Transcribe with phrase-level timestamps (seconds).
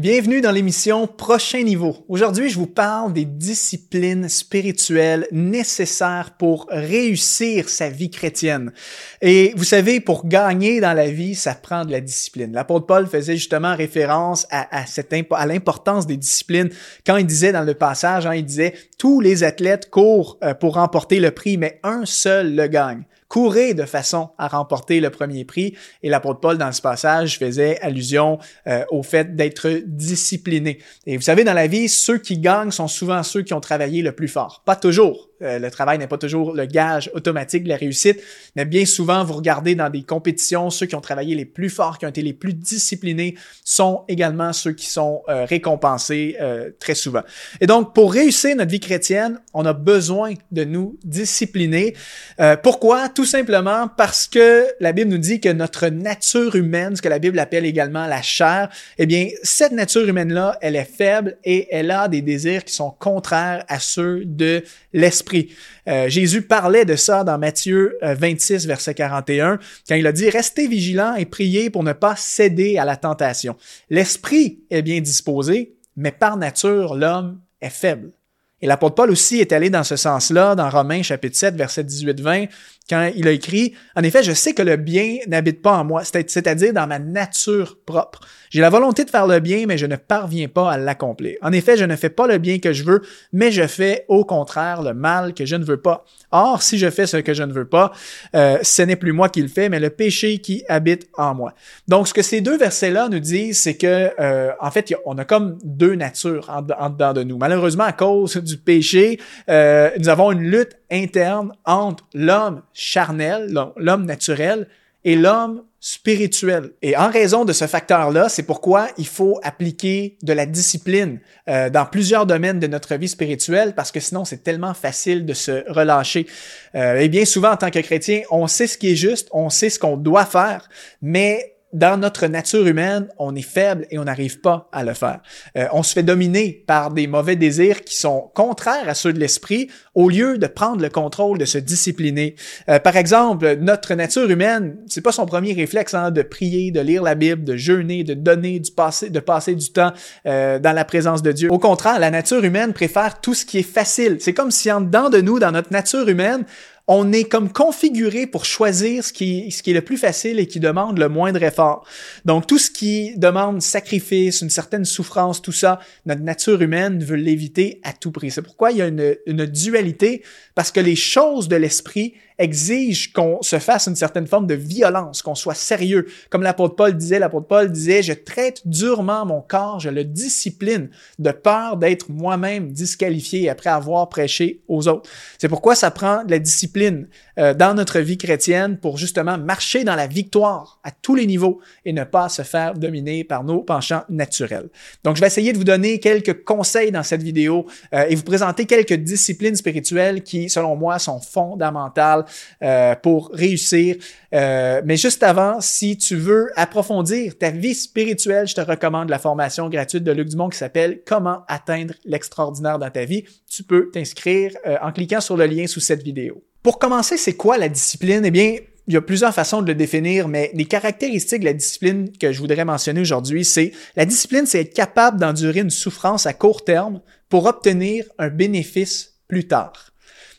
[0.00, 2.06] Bienvenue dans l'émission Prochain Niveau.
[2.08, 8.72] Aujourd'hui, je vous parle des disciplines spirituelles nécessaires pour réussir sa vie chrétienne.
[9.20, 12.54] Et vous savez, pour gagner dans la vie, ça prend de la discipline.
[12.54, 14.86] L'apôtre Paul faisait justement référence à,
[15.44, 16.70] l'importance des disciplines
[17.04, 20.76] quand il disait dans le passage, hein, il disait, tous les athlètes courent euh, pour
[20.76, 25.46] remporter le prix, mais un seul le gagne courez de façon à remporter le premier
[25.46, 25.74] prix.
[26.02, 30.80] Et l'apôtre Paul, dans ce passage, faisait allusion euh, au fait d'être discipliné.
[31.06, 34.02] Et vous savez, dans la vie, ceux qui gagnent sont souvent ceux qui ont travaillé
[34.02, 34.62] le plus fort.
[34.66, 35.29] Pas toujours.
[35.42, 38.20] Euh, le travail n'est pas toujours le gage automatique de la réussite,
[38.56, 41.98] mais bien souvent, vous regardez dans des compétitions, ceux qui ont travaillé les plus forts,
[41.98, 46.94] qui ont été les plus disciplinés, sont également ceux qui sont euh, récompensés euh, très
[46.94, 47.22] souvent.
[47.60, 51.94] Et donc, pour réussir notre vie chrétienne, on a besoin de nous discipliner.
[52.62, 53.08] pourquoi?
[53.08, 57.18] Tout simplement parce que la Bible nous dit que notre nature humaine, ce que la
[57.18, 61.90] Bible appelle également la chair, eh bien, cette nature humaine-là, elle est faible et elle
[61.90, 65.29] a des désirs qui sont contraires à ceux de l'esprit
[65.88, 70.28] euh, Jésus parlait de ça dans Matthieu 26, euh, verset 41, quand il a dit,
[70.30, 73.56] Restez vigilants et priez pour ne pas céder à la tentation.
[73.88, 78.12] L'esprit est bien disposé, mais par nature, l'homme est faible.
[78.62, 82.48] Et l'apôtre Paul aussi est allé dans ce sens-là, dans Romains chapitre 7, verset 18-20,
[82.90, 86.02] quand il a écrit, En effet, je sais que le bien n'habite pas en moi,
[86.02, 88.20] c'est-à-dire dans ma nature propre.
[88.50, 91.36] J'ai la volonté de faire le bien, mais je ne parviens pas à l'accomplir.
[91.40, 93.00] En effet, je ne fais pas le bien que je veux,
[93.32, 96.04] mais je fais au contraire le mal que je ne veux pas.
[96.32, 97.92] Or, si je fais ce que je ne veux pas,
[98.34, 101.54] euh, ce n'est plus moi qui le fais, mais le péché qui habite en moi.
[101.86, 105.24] Donc, ce que ces deux versets-là nous disent, c'est que, euh, en fait, on a
[105.24, 107.38] comme deux natures en, dedans de nous.
[107.38, 114.04] Malheureusement, à cause du péché, euh, nous avons une lutte interne entre l'homme charnel, l'homme
[114.04, 114.66] naturel,
[115.04, 116.72] et l'homme spirituel.
[116.82, 121.70] Et en raison de ce facteur-là, c'est pourquoi il faut appliquer de la discipline euh,
[121.70, 125.64] dans plusieurs domaines de notre vie spirituelle, parce que sinon c'est tellement facile de se
[125.72, 126.26] relâcher.
[126.74, 129.48] Euh, et bien souvent en tant que chrétien, on sait ce qui est juste, on
[129.48, 130.68] sait ce qu'on doit faire,
[131.00, 135.20] mais dans notre nature humaine, on est faible et on n'arrive pas à le faire.
[135.56, 139.20] Euh, on se fait dominer par des mauvais désirs qui sont contraires à ceux de
[139.20, 142.34] l'esprit au lieu de prendre le contrôle, de se discipliner.
[142.68, 146.80] Euh, par exemple, notre nature humaine, c'est pas son premier réflexe hein, de prier, de
[146.80, 149.92] lire la Bible, de jeûner, de donner, du passer, de passer du temps
[150.26, 151.50] euh, dans la présence de Dieu.
[151.52, 154.16] Au contraire, la nature humaine préfère tout ce qui est facile.
[154.20, 156.44] C'est comme si en dedans de nous, dans notre nature humaine,
[156.92, 160.98] on est comme configuré pour choisir ce qui, est le plus facile et qui demande
[160.98, 161.86] le moindre effort.
[162.24, 167.14] Donc tout ce qui demande sacrifice, une certaine souffrance, tout ça, notre nature humaine veut
[167.14, 168.32] l'éviter à tout prix.
[168.32, 170.24] C'est pourquoi il y a une dualité,
[170.56, 175.22] parce que les choses de l'esprit exige qu'on se fasse une certaine forme de violence,
[175.22, 176.06] qu'on soit sérieux.
[176.30, 180.88] Comme l'apôtre Paul disait, l'apôtre Paul disait, je traite durement mon corps, je le discipline
[181.18, 185.08] de peur d'être moi-même disqualifié après avoir prêché aux autres.
[185.38, 187.08] C'est pourquoi ça prend de la discipline
[187.38, 191.60] euh, dans notre vie chrétienne pour justement marcher dans la victoire à tous les niveaux
[191.84, 194.70] et ne pas se faire dominer par nos penchants naturels.
[195.04, 198.22] Donc, je vais essayer de vous donner quelques conseils dans cette vidéo euh, et vous
[198.22, 202.24] présenter quelques disciplines spirituelles qui, selon moi, sont fondamentales
[202.62, 203.96] euh, pour réussir.
[204.34, 209.18] Euh, mais juste avant, si tu veux approfondir ta vie spirituelle, je te recommande la
[209.18, 213.24] formation gratuite de Luc Dumont qui s'appelle Comment atteindre l'extraordinaire dans ta vie.
[213.48, 216.42] Tu peux t'inscrire euh, en cliquant sur le lien sous cette vidéo.
[216.62, 218.22] Pour commencer, c'est quoi la discipline?
[218.24, 221.52] Eh bien, il y a plusieurs façons de le définir, mais les caractéristiques de la
[221.52, 226.26] discipline que je voudrais mentionner aujourd'hui, c'est la discipline, c'est être capable d'endurer une souffrance
[226.26, 229.92] à court terme pour obtenir un bénéfice plus tard.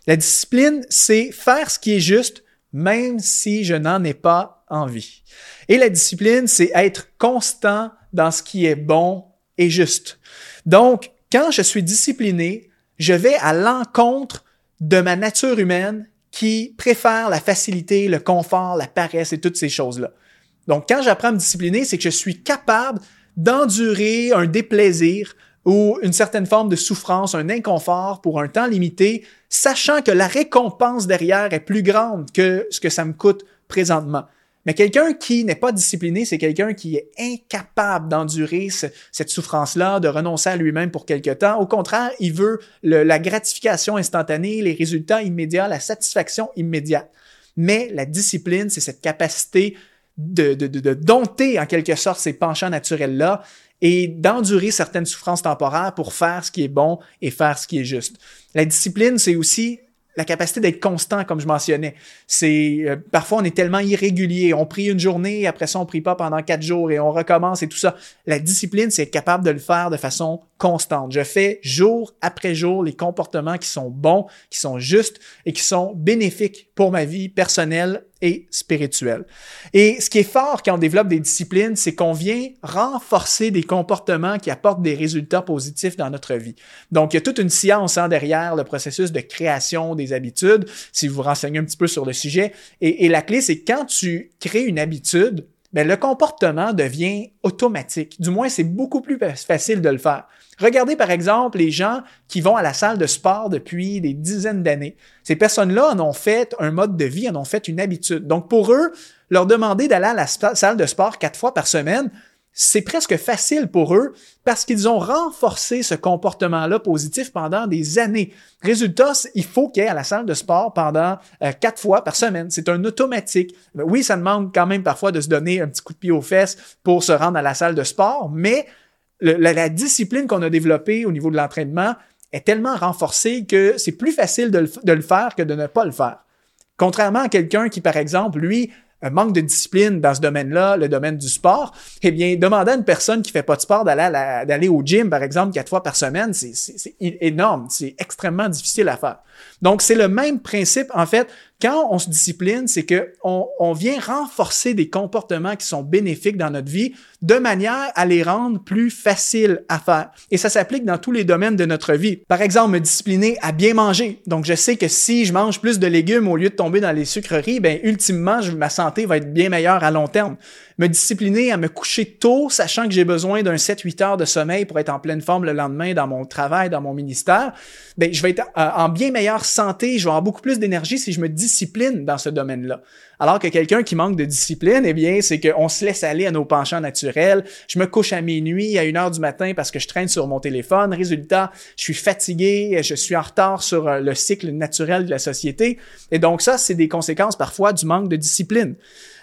[0.08, 5.24] La discipline, c'est faire ce qui est juste, même si je n'en ai pas envie.
[5.68, 9.26] Et la discipline, c'est être constant dans ce qui est bon
[9.58, 10.20] et juste.
[10.66, 14.44] Donc, quand je suis discipliné, je vais à l'encontre
[14.80, 19.70] de ma nature humaine qui préfère la facilité, le confort, la paresse et toutes ces
[19.70, 20.12] choses-là.
[20.68, 23.00] Donc, quand j'apprends à me discipliner, c'est que je suis capable
[23.38, 29.25] d'endurer un déplaisir ou une certaine forme de souffrance, un inconfort pour un temps limité,
[29.49, 34.25] sachant que la récompense derrière est plus grande que ce que ça me coûte présentement.
[34.66, 38.69] Mais quelqu'un qui n'est pas discipliné, c'est quelqu'un qui est incapable d'endurer
[39.11, 41.59] cette souffrance-là, de renoncer à lui-même pour quelque temps.
[41.59, 47.11] Au contraire, il veut la gratification instantanée, les résultats immédiats, la satisfaction immédiate.
[47.58, 49.75] Mais la discipline, c'est cette capacité
[50.17, 53.41] de, de, dompter en quelque sorte ces penchants naturels-là
[53.82, 57.80] et d'endurer certaines souffrances temporaires pour faire ce qui est bon et faire ce qui
[57.80, 58.18] est juste.
[58.54, 59.80] La discipline, c'est aussi
[60.18, 61.96] la capacité d'être constant, comme je mentionnais.
[62.28, 66.02] C'est euh, parfois on est tellement irrégulier, on prie une journée, après ça on prie
[66.02, 67.96] pas pendant quatre jours et on recommence et tout ça.
[68.26, 71.12] La discipline, c'est être capable de le faire de façon constante.
[71.12, 75.64] Je fais jour après jour les comportements qui sont bons, qui sont justes et qui
[75.64, 79.26] sont bénéfiques pour ma vie personnelle et spirituelle.
[79.73, 83.64] Et ce qui est fort quand on développe des disciplines, c'est qu'on vient renforcer des
[83.64, 86.56] comportements qui apportent des résultats positifs dans notre vie.
[86.91, 90.14] Donc, il y a toute une science en hein, derrière le processus de création des
[90.14, 92.53] habitudes, si vous vous renseignez un petit peu sur le sujet.
[92.79, 98.20] Et, et la clé, c'est quand tu crées une habitude, mais le comportement devient automatique.
[98.20, 100.28] Du moins, c'est beaucoup plus facile de le faire.
[100.59, 104.62] Regardez par exemple les gens qui vont à la salle de sport depuis des dizaines
[104.62, 104.96] d'années.
[105.23, 108.28] Ces personnes-là en ont fait un mode de vie, en ont fait une habitude.
[108.28, 108.91] Donc pour eux,
[109.29, 112.12] leur demander d'aller à la salle de sport quatre fois par semaine,
[112.53, 114.14] c'est presque facile pour eux
[114.44, 118.34] parce qu'ils ont renforcé ce comportement-là positif pendant des années.
[118.62, 122.16] Résultat, il faut qu'ils aient à la salle de sport pendant euh, quatre fois par
[122.16, 122.50] semaine.
[122.50, 123.56] C'est un automatique.
[123.76, 126.22] Oui, ça demande quand même parfois de se donner un petit coup de pied aux
[126.22, 128.66] fesses pour se rendre à la salle de sport, mais
[129.22, 131.96] la, discipline qu'on a développée au niveau de l'entraînement
[132.34, 135.92] est tellement renforcée que c'est plus facile de le faire que de ne pas le
[135.92, 136.18] faire.
[136.82, 138.72] Contrairement à quelqu'un qui, par exemple, lui,
[139.09, 142.84] manque de discipline dans ce domaine-là, le domaine du sport, eh bien, demander à une
[142.84, 146.34] personne qui fait pas de sport d'aller, au gym, par exemple, quatre fois par semaine,
[146.34, 149.18] c'est énorme, c'est extrêmement difficile à faire.
[149.62, 151.28] Donc, c'est le même principe, en fait,
[151.61, 156.49] quand on se discipline, c'est que on, vient renforcer des comportements qui sont bénéfiques dans
[156.49, 160.09] notre vie de manière à les rendre plus faciles à faire.
[160.31, 162.17] Et ça s'applique dans tous les domaines de notre vie.
[162.28, 164.22] Par exemple, me discipliner à bien manger.
[164.25, 166.91] Donc, je sais que si je mange plus de légumes au lieu de tomber dans
[166.91, 170.37] les sucreries, ben ultimement, ma santé va être bien meilleure à long terme
[170.82, 174.66] me discipliner à me coucher tôt, sachant que j'ai besoin d'un 7-8 heures de sommeil
[174.66, 177.54] pour être en pleine forme le lendemain dans mon travail, dans mon ministère,
[178.00, 181.12] ben, je vais être en bien meilleure santé, je vais avoir beaucoup plus d'énergie si
[181.12, 182.82] je me discipline dans ce domaine-là.
[183.22, 186.32] Alors que quelqu'un qui manque de discipline, eh bien, c'est qu'on se laisse aller à
[186.32, 187.44] nos penchants naturels.
[187.68, 190.26] Je me couche à minuit, à une heure du matin parce que je traîne sur
[190.26, 190.91] mon téléphone.
[190.91, 195.20] Résultat, je suis fatigué, je suis en retard sur euh, le cycle naturel de la
[195.20, 195.78] société.
[196.09, 198.73] Et donc ça, c'est des conséquences parfois du manque de discipline.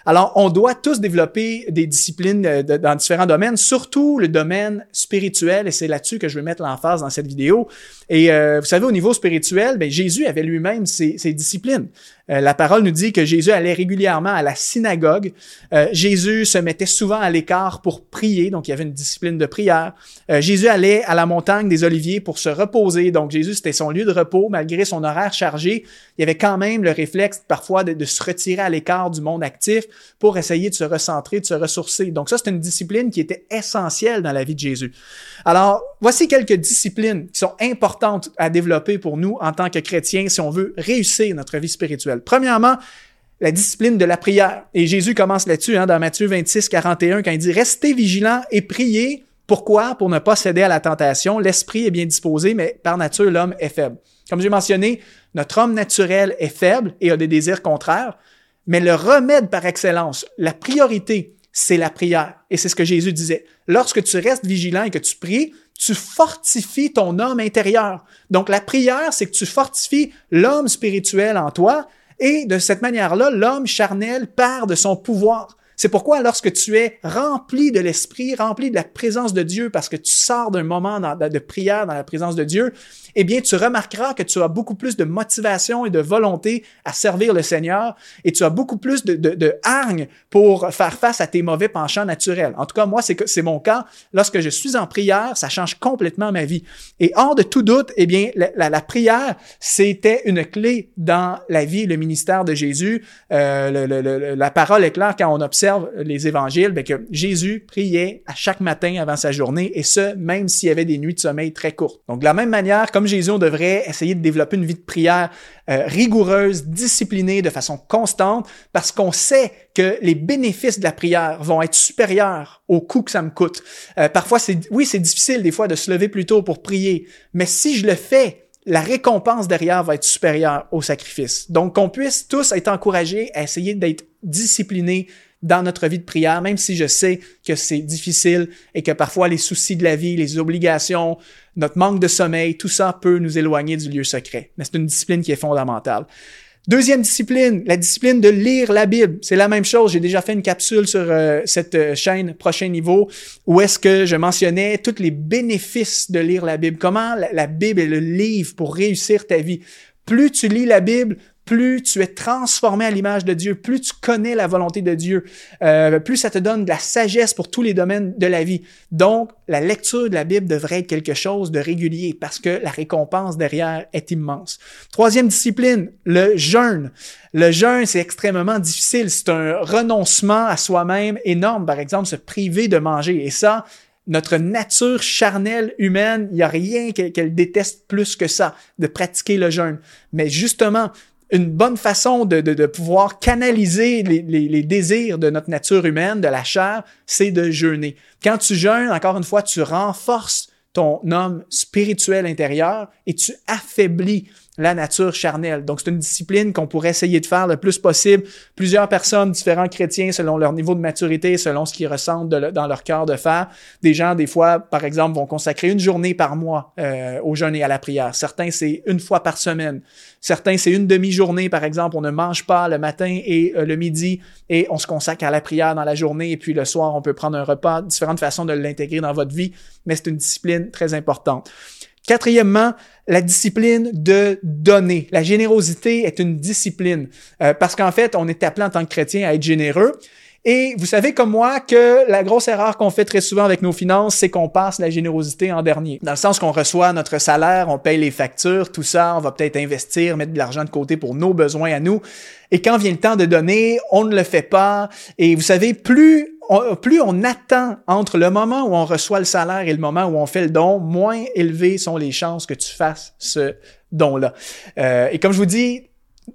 [0.05, 5.67] Alors, on doit tous développer des disciplines euh, dans différents domaines, surtout le domaine spirituel,
[5.67, 7.67] et c'est là-dessus que je vais mettre l'emphase dans cette vidéo.
[8.07, 11.87] Et euh, vous savez, au niveau spirituel, ben, Jésus avait lui-même ses, disciplines.
[12.27, 15.33] La parole nous dit que Jésus allait régulièrement à la synagogue.
[15.73, 19.37] Euh, Jésus se mettait souvent à l'écart pour prier, donc il y avait une discipline
[19.37, 19.93] de prière.
[20.29, 23.89] Euh, Jésus allait à la montagne des Oliviers pour se reposer, donc Jésus c'était son
[23.89, 25.83] lieu de repos malgré son horaire chargé.
[26.17, 29.43] Il y avait quand même le réflexe parfois de se retirer à l'écart du monde
[29.43, 29.85] actif
[30.19, 32.11] pour essayer de se recentrer, de se ressourcer.
[32.11, 34.91] Donc ça c'est une discipline qui était essentielle dans la vie de Jésus.
[35.45, 40.27] Alors voici quelques disciplines qui sont importantes à développer pour nous en tant que chrétiens
[40.29, 42.21] si on veut réussir notre vie spirituelle.
[42.21, 42.77] Premièrement,
[43.41, 44.65] la discipline de la prière.
[44.73, 48.61] Et Jésus commence là-dessus hein, dans Matthieu 26, 41, quand il dit Restez vigilants et
[48.61, 49.25] priez.
[49.47, 49.95] Pourquoi?
[49.95, 51.39] Pour ne pas céder à la tentation.
[51.39, 53.97] L'esprit est bien disposé, mais par nature, l'homme est faible.
[54.29, 55.01] Comme j'ai mentionné,
[55.33, 58.17] notre homme naturel est faible et a des désirs contraires,
[58.67, 62.35] mais le remède par excellence, la priorité, c'est la prière.
[62.51, 63.45] Et c'est ce que Jésus disait.
[63.67, 68.05] Lorsque tu restes vigilant et que tu pries, tu fortifies ton homme intérieur.
[68.29, 71.87] Donc la prière, c'est que tu fortifies l'homme spirituel en toi
[72.19, 75.57] et de cette manière-là, l'homme charnel perd de son pouvoir.
[75.79, 79.87] C'est pourquoi lorsque tu es rempli de l'Esprit, rempli de la présence de Dieu, parce
[79.87, 82.73] que tu sors d'un moment de prière dans la présence de Dieu,
[83.15, 86.91] eh bien, tu remarqueras que tu as beaucoup plus de motivation et de volonté à
[86.91, 91.41] servir le Seigneur et tu as beaucoup plus de, hargne pour faire face à tes
[91.41, 92.55] mauvais penchants naturels.
[92.57, 93.85] En tout cas, moi, c'est mon cas.
[94.11, 96.65] Lorsque je suis en prière, ça change complètement ma vie.
[96.99, 101.85] Et hors de tout doute, eh bien, la, prière, c'était une clé dans la vie
[101.85, 103.05] le ministère de Jésus.
[103.31, 108.35] Euh, la parole est claire quand on observe les évangiles, bien que Jésus priait à
[108.35, 111.53] chaque matin avant sa journée et ce, même s'il y avait des nuits de sommeil
[111.53, 112.01] très courtes.
[112.07, 114.79] Donc, de la même manière, comme Jésus, on devrait essayer de développer une vie de
[114.79, 115.29] prière
[115.69, 121.41] euh, rigoureuse, disciplinée, de façon constante, parce qu'on sait que les bénéfices de la prière
[121.41, 123.63] vont être supérieurs au coût que ça me coûte.
[123.97, 127.07] Euh, parfois, c'est oui, c'est difficile des fois de se lever plus tôt pour prier,
[127.33, 131.49] mais si je le fais, la récompense derrière va être supérieure au sacrifice.
[131.49, 135.07] Donc, qu'on puisse tous être encouragés à essayer d'être disciplinés
[135.41, 139.27] dans notre vie de prière, même si je sais que c'est difficile et que parfois
[139.27, 141.17] les soucis de la vie, les obligations,
[141.55, 144.51] notre manque de sommeil, tout ça peut nous éloigner du lieu secret.
[144.57, 146.05] Mais c'est une discipline qui est fondamentale.
[146.67, 149.17] Deuxième discipline, la discipline de lire la Bible.
[149.21, 149.93] C'est la même chose.
[149.93, 153.09] J'ai déjà fait une capsule sur euh, cette euh, chaîne Prochain Niveau
[153.47, 156.77] où est-ce que je mentionnais tous les bénéfices de lire la Bible.
[156.77, 159.61] Comment la Bible est le livre pour réussir ta vie
[160.05, 161.17] Plus tu lis la Bible,
[161.49, 165.23] plus tu es transformé à l'image de Dieu, plus tu connais la volonté de Dieu,
[165.63, 168.61] euh, plus ça te donne de la sagesse pour tous les domaines de la vie.
[168.91, 172.69] Donc, la lecture de la Bible devrait être quelque chose de régulier parce que la
[172.69, 174.59] récompense derrière est immense.
[174.91, 176.91] Troisième discipline, le jeûne.
[177.33, 179.09] Le jeûne, c'est extrêmement difficile.
[179.09, 181.65] C'est un renoncement à soi-même énorme.
[181.65, 183.25] Par exemple, se priver de manger.
[183.25, 183.65] Et ça,
[184.09, 189.37] notre nature charnelle humaine, il n'y a rien qu'elle déteste plus que ça, de pratiquer
[189.37, 189.79] le jeûne.
[190.13, 190.91] Mais justement,
[191.31, 196.27] une bonne façon de, pouvoir canaliser les, les, les, désirs de notre nature humaine, de
[196.27, 197.95] la chair, c'est de jeûner.
[198.23, 204.27] Quand tu jeûnes, encore une fois, tu renforces ton homme spirituel intérieur et tu affaiblis
[204.59, 205.63] la nature charnelle.
[205.63, 208.23] Donc, c'est une discipline qu'on pourrait essayer de faire le plus possible.
[208.55, 212.83] Plusieurs personnes, différents chrétiens, selon leur niveau de maturité, selon ce qu'ils ressentent dans leur
[212.83, 213.47] cœur de faire.
[213.81, 217.55] Des gens, des fois, par exemple, vont consacrer une journée par mois euh, au jeûne
[217.55, 218.13] et à la prière.
[218.13, 219.81] Certains, c'est une fois par semaine.
[220.19, 221.95] Certains, c'est une demi-journée, par exemple.
[221.95, 225.31] On ne mange pas le matin et euh, le midi et on se consacre à
[225.31, 226.31] la prière dans la journée.
[226.31, 227.81] Et puis le soir, on peut prendre un repas.
[227.81, 229.53] Différentes façons de l'intégrer dans votre vie,
[229.85, 231.49] mais c'est une discipline très importante.
[232.07, 232.73] Quatrièmement,
[233.07, 235.07] la discipline de donner.
[235.11, 237.09] La générosité est une discipline
[237.41, 239.99] euh, parce qu'en fait, on est appelé en tant que chrétien à être généreux.
[240.45, 243.73] Et vous savez comme moi que la grosse erreur qu'on fait très souvent avec nos
[243.73, 245.99] finances, c'est qu'on passe la générosité en dernier.
[246.01, 249.31] Dans le sens qu'on reçoit notre salaire, on paye les factures, tout ça, on va
[249.31, 252.01] peut-être investir, mettre de l'argent de côté pour nos besoins à nous.
[252.51, 254.89] Et quand vient le temps de donner, on ne le fait pas.
[255.17, 256.39] Et vous savez, plus
[256.81, 260.17] plus on attend entre le moment où on reçoit le salaire et le moment où
[260.17, 263.53] on fait le don, moins élevées sont les chances que tu fasses ce
[263.91, 264.33] don-là.
[264.77, 265.83] Euh, et comme je vous dis,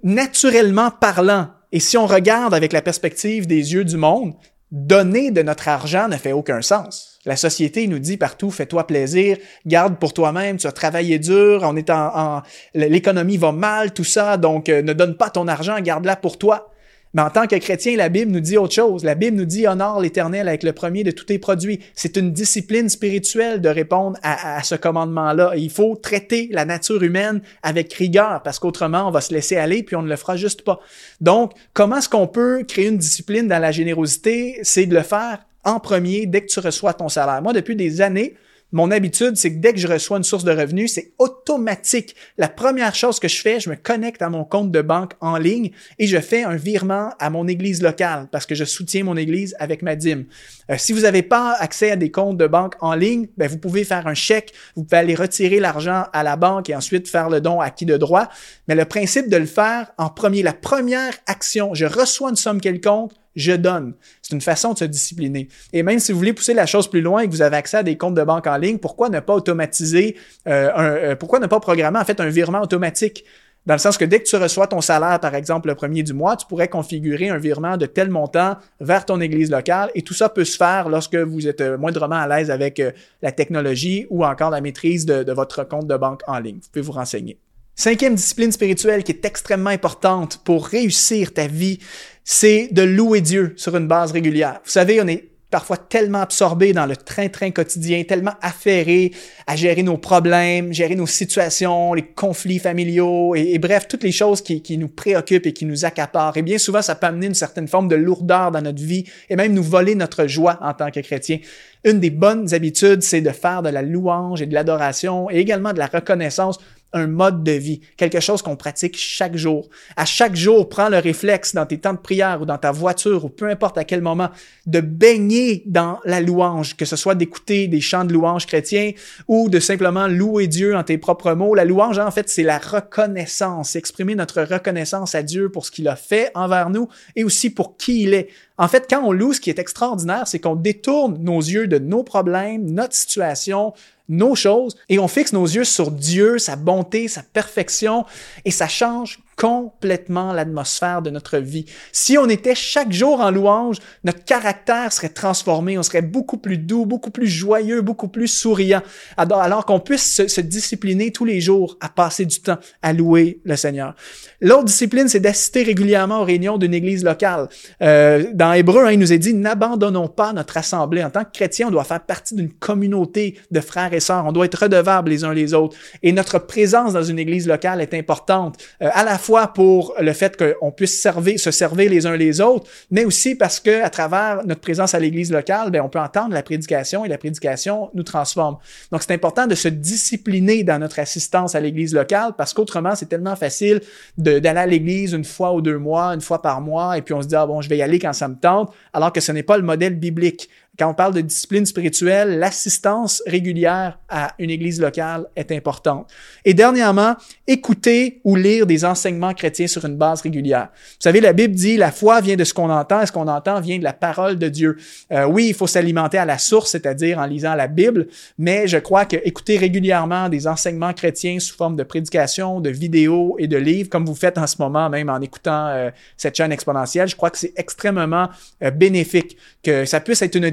[0.03, 4.33] naturellement parlant, et si on regarde avec la perspective des yeux du monde,
[4.71, 7.19] donner de notre argent ne fait aucun sens.
[7.25, 11.75] La société nous dit partout, fais-toi plaisir, garde pour toi-même, tu as travaillé dur, on
[11.75, 12.41] est en,
[12.73, 16.71] l'économie va mal, tout ça, donc euh, ne donne pas ton argent, garde-la pour toi.
[17.15, 19.05] Mais en tant que chrétien, la Bible nous dit autre chose.
[19.05, 21.79] La Bible nous dit honore l'Éternel avec le premier de tous tes produits.
[21.93, 25.53] C'est une discipline spirituelle de répondre à, ce commandement-là.
[25.55, 29.81] Il faut traiter la nature humaine avec rigueur parce qu'autrement, on va se laisser aller
[29.81, 30.81] puis on ne le fera juste pas.
[31.21, 34.59] Donc, comment est-ce qu'on peut créer une discipline dans la générosité?
[34.63, 37.41] C'est de le faire en premier dès que tu reçois ton salaire.
[37.41, 38.35] Moi, depuis des années,
[38.75, 42.13] mon habitude, c'est que dès que je reçois une source de revenus, c'est automatique.
[42.37, 45.37] La première chose que je fais, je me connecte à mon compte de banque en
[45.37, 49.15] ligne et je fais un virement à mon église locale parce que je soutiens mon
[49.15, 50.25] église avec ma dîme.
[50.69, 53.59] Euh, si vous n'avez pas accès à des comptes de banque en ligne, ben vous
[53.59, 57.29] pouvez faire un chèque, vous pouvez aller retirer l'argent à la banque et ensuite faire
[57.29, 58.27] le don à qui de droit.
[58.67, 62.59] Mais le principe de le faire en premier, la première action, je reçois une somme
[62.59, 63.93] quelconque, je donne.
[64.21, 65.47] C'est une façon de se discipliner.
[65.73, 67.77] Et même si vous voulez pousser la chose plus loin et que vous avez accès
[67.77, 70.15] à des comptes de banque en ligne, pourquoi ne pas automatiser,
[70.47, 73.25] euh, euh, pourquoi ne pas programmer en fait un virement automatique?
[73.65, 76.13] Dans le sens que dès que tu reçois ton salaire, par exemple, le premier du
[76.13, 80.13] mois, tu pourrais configurer un virement de tel montant vers ton église locale et tout
[80.13, 82.81] ça peut se faire lorsque vous êtes euh, moindrement à l'aise avec
[83.23, 86.59] la technologie ou encore la maîtrise de, de votre compte de banque en ligne.
[86.61, 87.39] Vous pouvez vous renseigner.
[87.77, 91.79] Cinquième discipline spirituelle qui est extrêmement importante pour réussir ta vie,
[92.25, 94.59] c'est de louer Dieu sur une base régulière.
[94.65, 99.13] Vous savez, on est parfois tellement absorbé dans le train-train quotidien, tellement affairé
[99.47, 104.41] à gérer nos problèmes, gérer nos situations, les conflits familiaux et, bref, toutes les choses
[104.41, 106.35] qui, qui, nous préoccupent et qui nous accaparent.
[106.35, 109.35] Et bien souvent, ça peut amener une certaine forme de lourdeur dans notre vie et
[109.35, 111.37] même nous voler notre joie en tant que chrétien.
[111.85, 115.71] Une des bonnes habitudes, c'est de faire de la louange et de l'adoration et également
[115.71, 116.57] de la reconnaissance
[116.95, 119.69] un mode de vie, quelque chose qu'on pratique chaque jour.
[119.97, 123.25] À chaque jour, prends le réflexe dans tes temps de prière ou dans ta voiture
[123.25, 124.29] ou peu importe à quel moment,
[124.65, 128.93] de baigner dans la louange, que ce soit d'écouter des chants de louange chrétiens
[129.27, 131.53] ou de simplement louer Dieu en tes propres mots.
[131.53, 135.87] La louange, en fait, c'est la reconnaissance, exprimer notre reconnaissance à Dieu pour ce qu'il
[135.89, 136.87] a fait envers nous
[137.17, 138.29] et aussi pour qui il est.
[138.57, 141.77] En fait, quand on loue, ce qui est extraordinaire, c'est qu'on détourne nos yeux de
[141.77, 143.73] nos problèmes, notre situation,
[144.09, 148.05] nos choses, et on fixe nos yeux sur Dieu, sa bonté, sa perfection,
[148.43, 151.65] et ça change complètement l'atmosphère de notre vie.
[151.91, 156.57] Si on était chaque jour en louange, notre caractère serait transformé, on serait beaucoup plus
[156.57, 158.81] doux, beaucoup plus joyeux, beaucoup plus souriant,
[159.17, 163.55] alors, qu'on puisse se, discipliner tous les jours à passer du temps à louer le
[163.55, 163.95] Seigneur.
[164.41, 167.47] L'autre discipline, c'est d'assister régulièrement aux réunions d'une église locale.
[167.81, 171.03] Euh, dans Hébreu, hein, il nous est dit, n'abandonnons pas notre assemblée.
[171.03, 174.25] En tant que chrétien, on doit faire partie d'une communauté de frères et sœurs.
[174.25, 175.75] On doit être redevables les uns les autres.
[176.03, 179.17] Et notre présence dans une église locale est importante, euh, à la
[179.53, 183.59] pour le fait qu'on puisse servir, se servir les uns les autres, mais aussi parce
[183.59, 187.07] que à travers notre présence à l'église locale, ben, on peut entendre la prédication et
[187.07, 188.57] la prédication nous transforme.
[188.91, 193.07] Donc, c'est important de se discipliner dans notre assistance à l'église locale parce qu'autrement, c'est
[193.07, 193.81] tellement facile
[194.17, 197.21] d'aller à l'église une fois ou deux mois, une fois par mois, et puis on
[197.21, 199.31] se dit, ah bon, je vais y aller quand ça me tente, alors que ce
[199.31, 204.49] n'est pas le modèle biblique quand on parle de discipline spirituelle, l'assistance régulière à une
[204.49, 206.09] église locale est importante.
[206.43, 207.15] Et dernièrement,
[207.47, 210.69] écouter ou lire des enseignements chrétiens sur une base régulière.
[210.73, 213.27] Vous savez, la Bible dit la foi vient de ce qu'on entend et ce qu'on
[213.27, 214.77] entend vient de la parole de Dieu.
[215.11, 218.77] Euh, oui, il faut s'alimenter à la source, c'est-à-dire en lisant la Bible, mais je
[218.77, 223.57] crois que écouter régulièrement des enseignements chrétiens sous forme de prédication, de vidéos et de
[223.57, 227.15] livres, comme vous faites en ce moment même en écoutant euh, cette chaîne exponentielle, je
[227.15, 228.29] crois que c'est extrêmement
[228.63, 230.45] euh, bénéfique, que ça puisse être une.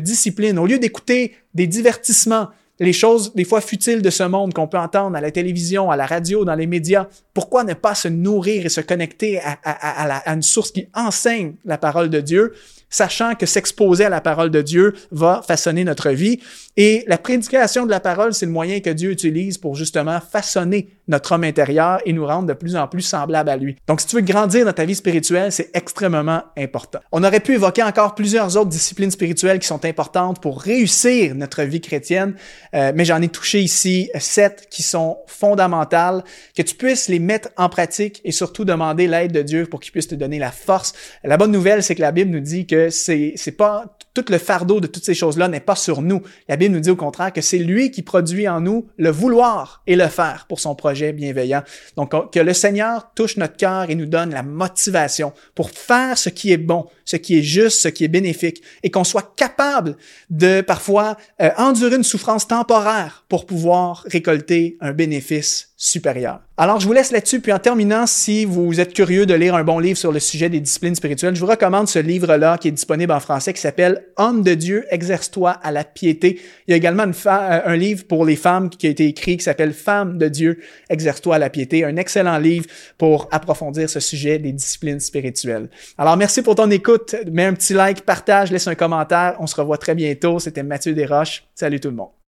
[0.59, 2.49] Au lieu d'écouter des divertissements,
[2.81, 5.97] les choses des fois futiles de ce monde qu'on peut entendre à la télévision, à
[5.97, 10.43] la radio, dans les médias, pourquoi ne pas se nourrir et se connecter à, une
[10.43, 12.53] source qui enseigne la parole de Dieu
[12.91, 16.41] sachant que s'exposer à la parole de Dieu va façonner notre vie?
[16.77, 20.89] Et la prédication de la parole, c'est le moyen que Dieu utilise pour justement façonner
[21.09, 23.77] notre homme intérieur et nous rendre de plus en plus semblables à lui.
[23.87, 27.01] Donc, si tu veux grandir dans ta vie spirituelle, c'est extrêmement important.
[27.11, 31.63] On aurait pu évoquer encore plusieurs autres disciplines spirituelles qui sont importantes pour réussir notre
[31.63, 32.35] vie chrétienne,
[32.75, 36.25] euh, mais j'en ai touché ici sept qui sont fondamentales,
[36.57, 39.93] que tu puisses les mettre en pratique et surtout demander l'aide de Dieu pour qu'il
[39.93, 40.93] puisse te donner la force.
[41.25, 44.39] La bonne nouvelle, c'est que la Bible nous dit que c'est, c'est pas tout le
[44.39, 46.23] fardeau de toutes ces choses-là n'est pas sur nous.
[46.49, 49.83] La Bible nous dit au contraire que c'est lui qui produit en nous le vouloir
[49.87, 51.63] et le faire pour son projet bienveillant.
[51.97, 56.29] Donc, que le Seigneur touche notre cœur et nous donne la motivation pour faire ce
[56.29, 59.97] qui est bon, ce qui est juste, ce qui est bénéfique, et qu'on soit capable
[60.31, 65.72] de parfois euh, endurer une souffrance temporaire pour pouvoir récolter un bénéfice
[66.59, 67.41] Alors, je vous laisse là-dessus.
[67.41, 70.49] Puis en terminant, si vous êtes curieux de lire un bon livre sur le sujet
[70.49, 74.07] des disciplines spirituelles, je vous recommande ce livre-là qui est disponible en français qui s'appelle
[74.17, 76.41] Homme de Dieu, exerce-toi à la piété.
[76.69, 79.43] Il y a également euh, un livre pour les femmes qui a été écrit qui
[79.43, 81.85] s'appelle Femme de Dieu, exerce-toi à la piété.
[81.85, 85.69] Un excellent livre pour approfondir ce sujet des disciplines spirituelles.
[85.99, 87.17] Alors, merci pour ton écoute.
[87.33, 89.35] Mets un petit like, partage, laisse un commentaire.
[89.41, 90.39] On se revoit très bientôt.
[90.39, 91.43] C'était Mathieu Desroches.
[91.57, 92.22] Salut tout le monde.